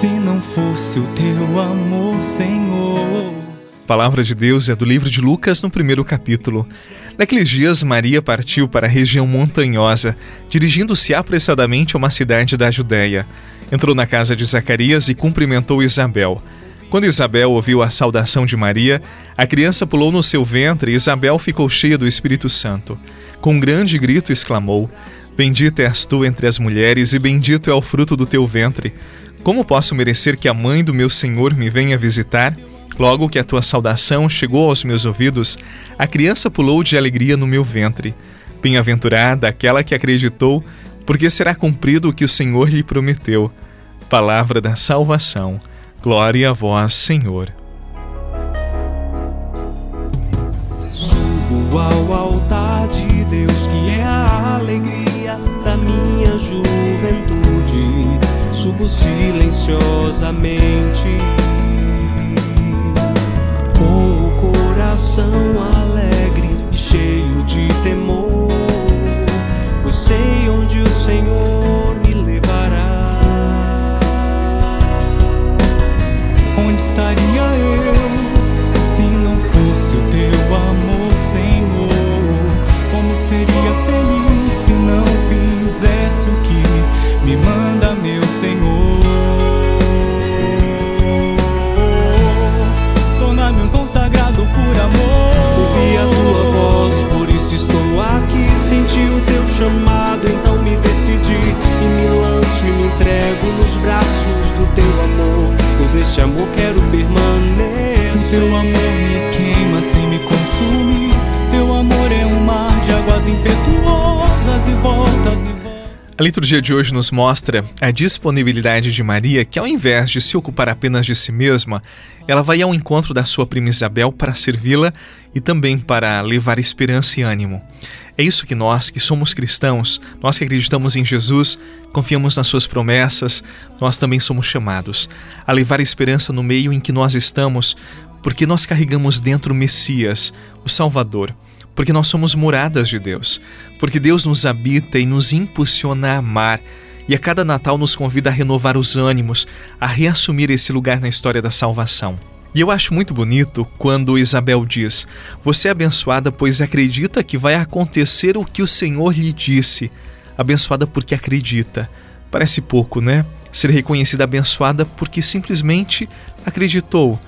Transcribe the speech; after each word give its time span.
Se 0.00 0.06
não 0.06 0.40
fosse 0.40 1.00
o 1.00 1.06
teu 1.08 1.60
amor, 1.60 2.24
Senhor. 2.36 3.34
Palavra 3.84 4.22
de 4.22 4.32
Deus 4.32 4.68
é 4.68 4.76
do 4.76 4.84
livro 4.84 5.10
de 5.10 5.20
Lucas, 5.20 5.60
no 5.60 5.68
primeiro 5.68 6.04
capítulo. 6.04 6.68
Naqueles 7.16 7.48
dias, 7.48 7.82
Maria 7.82 8.22
partiu 8.22 8.68
para 8.68 8.86
a 8.86 8.90
região 8.90 9.26
montanhosa, 9.26 10.16
dirigindo-se 10.48 11.14
apressadamente 11.14 11.96
a 11.96 11.98
uma 11.98 12.10
cidade 12.10 12.56
da 12.56 12.70
Judéia. 12.70 13.26
Entrou 13.72 13.92
na 13.92 14.06
casa 14.06 14.36
de 14.36 14.44
Zacarias 14.44 15.08
e 15.08 15.16
cumprimentou 15.16 15.82
Isabel. 15.82 16.40
Quando 16.90 17.06
Isabel 17.06 17.50
ouviu 17.50 17.82
a 17.82 17.90
saudação 17.90 18.46
de 18.46 18.56
Maria, 18.56 19.02
a 19.36 19.46
criança 19.46 19.84
pulou 19.84 20.12
no 20.12 20.22
seu 20.22 20.44
ventre 20.44 20.92
e 20.92 20.94
Isabel 20.94 21.38
ficou 21.40 21.68
cheia 21.68 21.98
do 21.98 22.06
Espírito 22.06 22.48
Santo. 22.48 22.96
Com 23.40 23.54
um 23.54 23.60
grande 23.60 23.98
grito 23.98 24.32
exclamou: 24.32 24.88
Bendita 25.36 25.82
és 25.82 26.04
tu 26.04 26.24
entre 26.24 26.46
as 26.46 26.58
mulheres, 26.58 27.14
e 27.14 27.18
bendito 27.18 27.70
é 27.70 27.74
o 27.74 27.82
fruto 27.82 28.16
do 28.16 28.26
teu 28.26 28.46
ventre. 28.46 28.92
Como 29.42 29.64
posso 29.64 29.94
merecer 29.94 30.36
que 30.36 30.48
a 30.48 30.54
mãe 30.54 30.82
do 30.82 30.92
meu 30.92 31.08
Senhor 31.08 31.54
me 31.54 31.70
venha 31.70 31.96
visitar? 31.96 32.56
Logo 32.98 33.28
que 33.28 33.38
a 33.38 33.44
tua 33.44 33.62
saudação 33.62 34.28
chegou 34.28 34.68
aos 34.68 34.82
meus 34.82 35.04
ouvidos, 35.04 35.56
a 35.98 36.06
criança 36.06 36.50
pulou 36.50 36.82
de 36.82 36.98
alegria 36.98 37.36
no 37.36 37.46
meu 37.46 37.62
ventre. 37.62 38.14
Bem-aventurada 38.60 39.46
aquela 39.46 39.84
que 39.84 39.94
acreditou, 39.94 40.64
porque 41.06 41.30
será 41.30 41.54
cumprido 41.54 42.08
o 42.08 42.12
que 42.12 42.24
o 42.24 42.28
Senhor 42.28 42.68
lhe 42.68 42.82
prometeu. 42.82 43.50
Palavra 44.10 44.60
da 44.60 44.74
salvação. 44.74 45.60
Glória 46.02 46.50
a 46.50 46.52
vós, 46.52 46.92
Senhor. 46.92 47.52
Subo 50.90 51.78
ao 51.78 52.12
altar 52.12 52.88
de 52.88 53.24
Deus, 53.24 53.66
que 53.66 53.90
é 53.90 54.02
a 54.02 54.56
alegria 54.56 55.38
da 55.64 55.76
minha 55.76 56.36
juventude 56.38 57.38
subo 58.58 58.88
silenciosamente 59.68 60.57
Teu 108.30 108.44
amor 108.54 108.62
me 108.62 109.36
queima 109.36 109.82
sem 109.82 110.06
me 110.06 110.18
consumir. 110.18 111.14
Teu 111.50 111.72
amor 111.72 112.12
é 112.12 112.26
um 112.26 112.40
mar 112.40 112.78
de 112.82 112.92
águas 112.92 113.26
impetuosas 113.26 114.68
e 114.68 114.74
voltas. 114.82 115.58
A 116.18 116.22
liturgia 116.22 116.60
de 116.60 116.74
hoje 116.74 116.92
nos 116.92 117.10
mostra 117.10 117.64
a 117.80 117.90
disponibilidade 117.90 118.92
de 118.92 119.02
Maria, 119.02 119.44
que 119.46 119.58
ao 119.58 119.66
invés 119.66 120.10
de 120.10 120.20
se 120.20 120.36
ocupar 120.36 120.68
apenas 120.68 121.06
de 121.06 121.14
si 121.14 121.32
mesma, 121.32 121.82
ela 122.26 122.42
vai 122.42 122.60
ao 122.60 122.74
encontro 122.74 123.14
da 123.14 123.24
sua 123.24 123.46
prima 123.46 123.68
Isabel 123.68 124.12
para 124.12 124.34
servi-la 124.34 124.92
e 125.34 125.40
também 125.40 125.78
para 125.78 126.20
levar 126.20 126.58
esperança 126.58 127.20
e 127.20 127.22
ânimo. 127.22 127.62
É 128.18 128.24
isso 128.24 128.44
que 128.44 128.56
nós, 128.56 128.90
que 128.90 128.98
somos 128.98 129.32
cristãos, 129.32 130.00
nós 130.20 130.36
que 130.36 130.42
acreditamos 130.42 130.96
em 130.96 131.04
Jesus, 131.04 131.56
confiamos 131.92 132.36
nas 132.36 132.48
suas 132.48 132.66
promessas, 132.66 133.44
nós 133.80 133.96
também 133.96 134.18
somos 134.18 134.44
chamados 134.44 135.08
a 135.46 135.52
levar 135.52 135.78
esperança 135.78 136.32
no 136.32 136.42
meio 136.42 136.72
em 136.72 136.80
que 136.80 136.90
nós 136.90 137.14
estamos, 137.14 137.76
porque 138.22 138.46
nós 138.46 138.66
carregamos 138.66 139.20
dentro 139.20 139.52
o 139.52 139.56
Messias, 139.56 140.32
o 140.64 140.68
Salvador 140.68 141.34
porque 141.78 141.92
nós 141.92 142.08
somos 142.08 142.34
moradas 142.34 142.88
de 142.88 142.98
Deus, 142.98 143.40
porque 143.78 144.00
Deus 144.00 144.24
nos 144.24 144.44
habita 144.44 144.98
e 144.98 145.06
nos 145.06 145.32
impulsiona 145.32 146.14
a 146.14 146.16
amar, 146.16 146.60
e 147.08 147.14
a 147.14 147.18
cada 147.20 147.44
Natal 147.44 147.78
nos 147.78 147.94
convida 147.94 148.30
a 148.30 148.32
renovar 148.32 148.76
os 148.76 148.96
ânimos, 148.96 149.46
a 149.80 149.86
reassumir 149.86 150.50
esse 150.50 150.72
lugar 150.72 151.00
na 151.00 151.06
história 151.06 151.40
da 151.40 151.52
salvação. 151.52 152.18
E 152.52 152.60
eu 152.60 152.72
acho 152.72 152.92
muito 152.92 153.14
bonito 153.14 153.64
quando 153.78 154.18
Isabel 154.18 154.66
diz: 154.66 155.06
Você 155.44 155.68
é 155.68 155.70
abençoada, 155.70 156.32
pois 156.32 156.60
acredita 156.60 157.22
que 157.22 157.38
vai 157.38 157.54
acontecer 157.54 158.36
o 158.36 158.44
que 158.44 158.60
o 158.60 158.66
Senhor 158.66 159.14
lhe 159.16 159.32
disse. 159.32 159.88
Abençoada 160.36 160.84
porque 160.84 161.14
acredita. 161.14 161.88
Parece 162.28 162.60
pouco, 162.60 163.00
né? 163.00 163.24
Ser 163.52 163.70
reconhecida 163.70 164.24
abençoada 164.24 164.84
porque 164.84 165.22
simplesmente 165.22 166.08
acreditou. 166.44 167.20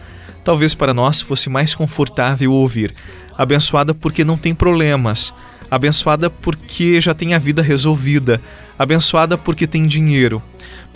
Talvez 0.42 0.74
para 0.74 0.94
nós 0.94 1.20
fosse 1.20 1.48
mais 1.48 1.74
confortável 1.74 2.52
ouvir: 2.52 2.94
abençoada 3.36 3.94
porque 3.94 4.24
não 4.24 4.36
tem 4.36 4.54
problemas, 4.54 5.34
abençoada 5.70 6.30
porque 6.30 7.00
já 7.00 7.14
tem 7.14 7.34
a 7.34 7.38
vida 7.38 7.62
resolvida, 7.62 8.40
abençoada 8.78 9.36
porque 9.36 9.66
tem 9.66 9.86
dinheiro. 9.86 10.42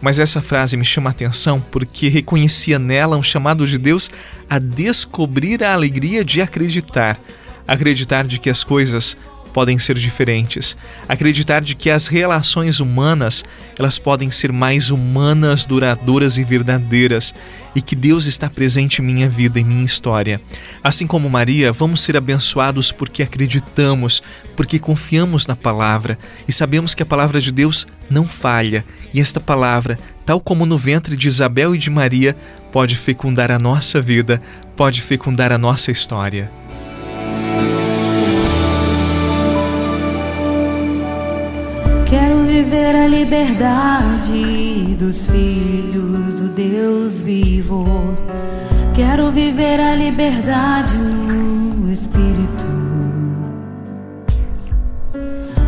Mas 0.01 0.19
essa 0.19 0.43
frase 0.43 0.77
me 0.77 0.85
chama 0.85 1.11
a 1.11 1.13
atenção 1.13 1.61
porque 1.71 2.09
reconhecia 2.09 2.79
nela 2.79 3.17
um 3.17 3.23
chamado 3.23 3.67
de 3.67 3.79
Deus 3.79 4.11
a 4.51 4.59
descobrir 4.59 5.63
a 5.63 5.73
alegria 5.73 6.25
de 6.25 6.43
acreditar, 6.43 7.19
acreditar 7.67 8.27
de 8.27 8.39
que 8.39 8.51
as 8.51 8.65
coisas 8.65 9.17
podem 9.55 9.79
ser 9.79 9.95
diferentes. 9.95 10.77
Acreditar 11.09 11.63
de 11.63 11.77
que 11.77 11.89
as 11.89 12.09
relações 12.09 12.81
humanas, 12.81 13.45
elas 13.79 14.01
podem 14.01 14.31
ser 14.31 14.53
mais 14.53 14.91
humanas, 14.91 15.65
duradouras 15.65 16.37
e 16.37 16.45
verdadeiras, 16.45 17.33
e 17.75 17.81
que 17.81 17.95
Deus 17.95 18.27
está 18.27 18.51
presente 18.51 19.01
em 19.01 19.05
minha 19.05 19.29
vida, 19.29 19.61
em 19.61 19.65
minha 19.65 19.85
história. 19.85 20.41
Assim 20.83 21.07
como 21.07 21.31
Maria, 21.31 21.73
vamos 21.73 22.01
ser 22.01 22.17
abençoados 22.17 22.91
porque 22.91 23.23
acreditamos, 23.23 24.23
porque 24.57 24.79
confiamos 24.79 25.47
na 25.47 25.55
palavra 25.55 26.19
e 26.49 26.53
sabemos 26.53 26.95
que 26.95 27.03
a 27.03 27.07
palavra 27.07 27.41
de 27.41 27.53
Deus 27.53 27.87
não 28.11 28.27
falha, 28.27 28.85
e 29.15 29.21
esta 29.21 29.41
palavra, 29.41 29.99
tal 30.27 30.41
como 30.41 30.67
no 30.67 30.77
ventre 30.77 31.17
de 31.17 31.29
Isabel 31.29 31.75
e 31.75 31.79
de 31.79 31.91
Maria, 31.91 32.37
pode 32.73 32.97
fecundar 32.97 33.53
a 33.53 33.59
nossa 33.59 34.03
vida, 34.03 34.43
pode 34.77 35.01
fecundar 35.01 35.53
a 35.53 35.59
nossa 35.59 35.93
história. 35.93 36.51
Viver 42.55 42.95
a 42.95 43.09
liberdade 43.09 44.95
dos 44.97 45.27
filhos 45.27 46.37
do 46.37 46.49
Deus 46.51 47.21
vivo. 47.21 48.15
Quero 48.95 49.33
viver 49.33 49.81
a 49.81 49.97
liberdade 49.97 50.97
no 50.97 51.91
Espírito. 51.91 52.65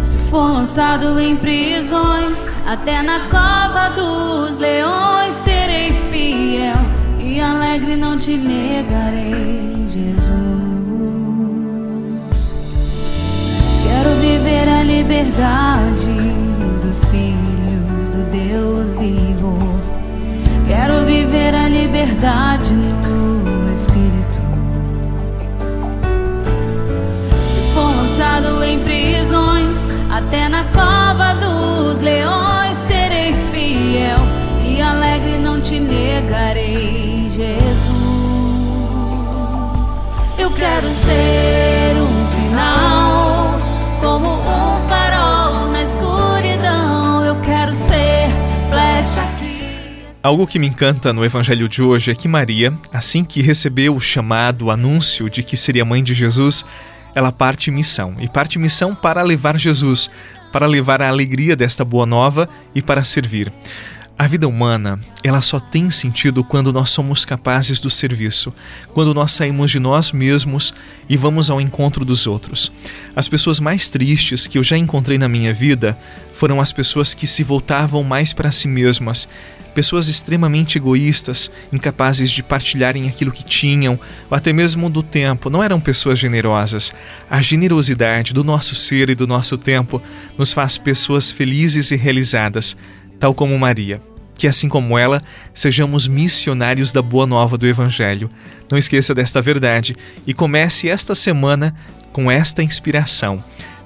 Se 0.00 0.16
for 0.30 0.52
lançado 0.52 1.18
em 1.18 1.34
prisões, 1.34 2.46
até 2.64 3.02
na 3.02 3.18
cova 3.30 3.88
dos 3.88 4.56
leões, 4.58 5.34
serei 5.34 5.92
fiel 5.92 6.76
e 7.18 7.40
alegre 7.40 7.96
não 7.96 8.16
te 8.16 8.36
negarei, 8.36 9.84
Jesus. 9.88 10.36
Quero 13.82 14.10
viver 14.20 14.68
a 14.68 14.84
liberdade 14.84 15.65
quero 40.66 40.92
ser 40.92 41.96
um 41.96 42.26
sinal, 42.26 43.56
como 44.00 44.34
um 44.34 44.88
farol 44.88 45.70
na 45.70 45.82
escuridão. 45.82 47.24
Eu 47.24 47.36
quero 47.40 47.72
ser 47.72 48.28
flecha 48.68 49.22
que. 49.38 50.10
Algo 50.22 50.46
que 50.46 50.58
me 50.58 50.66
encanta 50.66 51.12
no 51.12 51.24
evangelho 51.24 51.68
de 51.68 51.82
hoje 51.82 52.10
é 52.10 52.14
que 52.14 52.26
Maria, 52.26 52.76
assim 52.92 53.24
que 53.24 53.40
recebeu 53.40 53.94
o 53.94 54.00
chamado, 54.00 54.66
o 54.66 54.70
anúncio 54.72 55.30
de 55.30 55.44
que 55.44 55.56
seria 55.56 55.84
mãe 55.84 56.02
de 56.02 56.14
Jesus, 56.14 56.64
ela 57.14 57.30
parte 57.30 57.70
missão. 57.70 58.16
E 58.18 58.28
parte 58.28 58.58
missão 58.58 58.92
para 58.92 59.22
levar 59.22 59.56
Jesus, 59.56 60.10
para 60.52 60.66
levar 60.66 61.00
a 61.00 61.08
alegria 61.08 61.54
desta 61.54 61.84
boa 61.84 62.06
nova 62.06 62.48
e 62.74 62.82
para 62.82 63.04
servir. 63.04 63.52
A 64.18 64.26
vida 64.26 64.48
humana, 64.48 64.98
ela 65.22 65.42
só 65.42 65.60
tem 65.60 65.90
sentido 65.90 66.42
quando 66.42 66.72
nós 66.72 66.88
somos 66.88 67.26
capazes 67.26 67.78
do 67.78 67.90
serviço, 67.90 68.50
quando 68.94 69.12
nós 69.12 69.32
saímos 69.32 69.70
de 69.70 69.78
nós 69.78 70.10
mesmos 70.10 70.72
e 71.06 71.18
vamos 71.18 71.50
ao 71.50 71.60
encontro 71.60 72.02
dos 72.02 72.26
outros. 72.26 72.72
As 73.14 73.28
pessoas 73.28 73.60
mais 73.60 73.90
tristes 73.90 74.46
que 74.46 74.56
eu 74.56 74.62
já 74.62 74.74
encontrei 74.78 75.18
na 75.18 75.28
minha 75.28 75.52
vida 75.52 75.98
foram 76.32 76.62
as 76.62 76.72
pessoas 76.72 77.12
que 77.12 77.26
se 77.26 77.44
voltavam 77.44 78.02
mais 78.02 78.32
para 78.32 78.50
si 78.50 78.66
mesmas, 78.66 79.28
pessoas 79.74 80.08
extremamente 80.08 80.78
egoístas, 80.78 81.50
incapazes 81.70 82.30
de 82.30 82.42
partilharem 82.42 83.10
aquilo 83.10 83.30
que 83.30 83.44
tinham, 83.44 84.00
ou 84.30 84.34
até 84.34 84.50
mesmo 84.50 84.88
do 84.88 85.02
tempo, 85.02 85.50
não 85.50 85.62
eram 85.62 85.78
pessoas 85.78 86.18
generosas. 86.18 86.94
A 87.28 87.42
generosidade 87.42 88.32
do 88.32 88.42
nosso 88.42 88.74
ser 88.74 89.10
e 89.10 89.14
do 89.14 89.26
nosso 89.26 89.58
tempo 89.58 90.00
nos 90.38 90.54
faz 90.54 90.78
pessoas 90.78 91.30
felizes 91.30 91.90
e 91.90 91.96
realizadas, 91.96 92.74
tal 93.18 93.34
como 93.34 93.58
Maria. 93.58 94.00
Que 94.36 94.46
assim 94.46 94.68
como 94.68 94.98
ela, 94.98 95.22
sejamos 95.54 96.06
missionários 96.06 96.92
da 96.92 97.00
boa 97.00 97.26
nova 97.26 97.56
do 97.56 97.66
Evangelho. 97.66 98.30
Não 98.70 98.76
esqueça 98.76 99.14
desta 99.14 99.40
verdade 99.40 99.96
e 100.26 100.34
comece 100.34 100.88
esta 100.88 101.14
semana 101.14 101.74
com 102.12 102.30
esta 102.30 102.62
inspiração. 102.62 103.42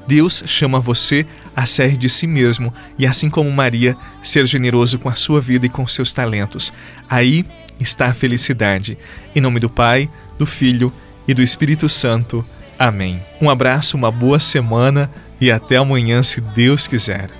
Deus 0.06 0.42
chama 0.46 0.80
você 0.80 1.24
a 1.54 1.66
ser 1.66 1.96
de 1.96 2.08
si 2.08 2.26
mesmo 2.26 2.74
e, 2.98 3.06
assim 3.06 3.30
como 3.30 3.50
Maria, 3.50 3.96
ser 4.20 4.44
generoso 4.44 4.98
com 4.98 5.08
a 5.08 5.14
sua 5.14 5.40
vida 5.40 5.66
e 5.66 5.68
com 5.68 5.86
seus 5.86 6.12
talentos. 6.12 6.72
Aí 7.08 7.44
está 7.78 8.06
a 8.06 8.14
felicidade. 8.14 8.98
Em 9.34 9.40
nome 9.40 9.60
do 9.60 9.70
Pai, 9.70 10.10
do 10.38 10.46
Filho 10.46 10.92
e 11.28 11.34
do 11.34 11.42
Espírito 11.42 11.88
Santo. 11.88 12.44
Amém. 12.78 13.22
Um 13.40 13.48
abraço, 13.48 13.96
uma 13.96 14.10
boa 14.10 14.38
semana 14.38 15.10
e 15.40 15.50
até 15.50 15.76
amanhã, 15.76 16.22
se 16.22 16.40
Deus 16.40 16.88
quiser. 16.88 17.39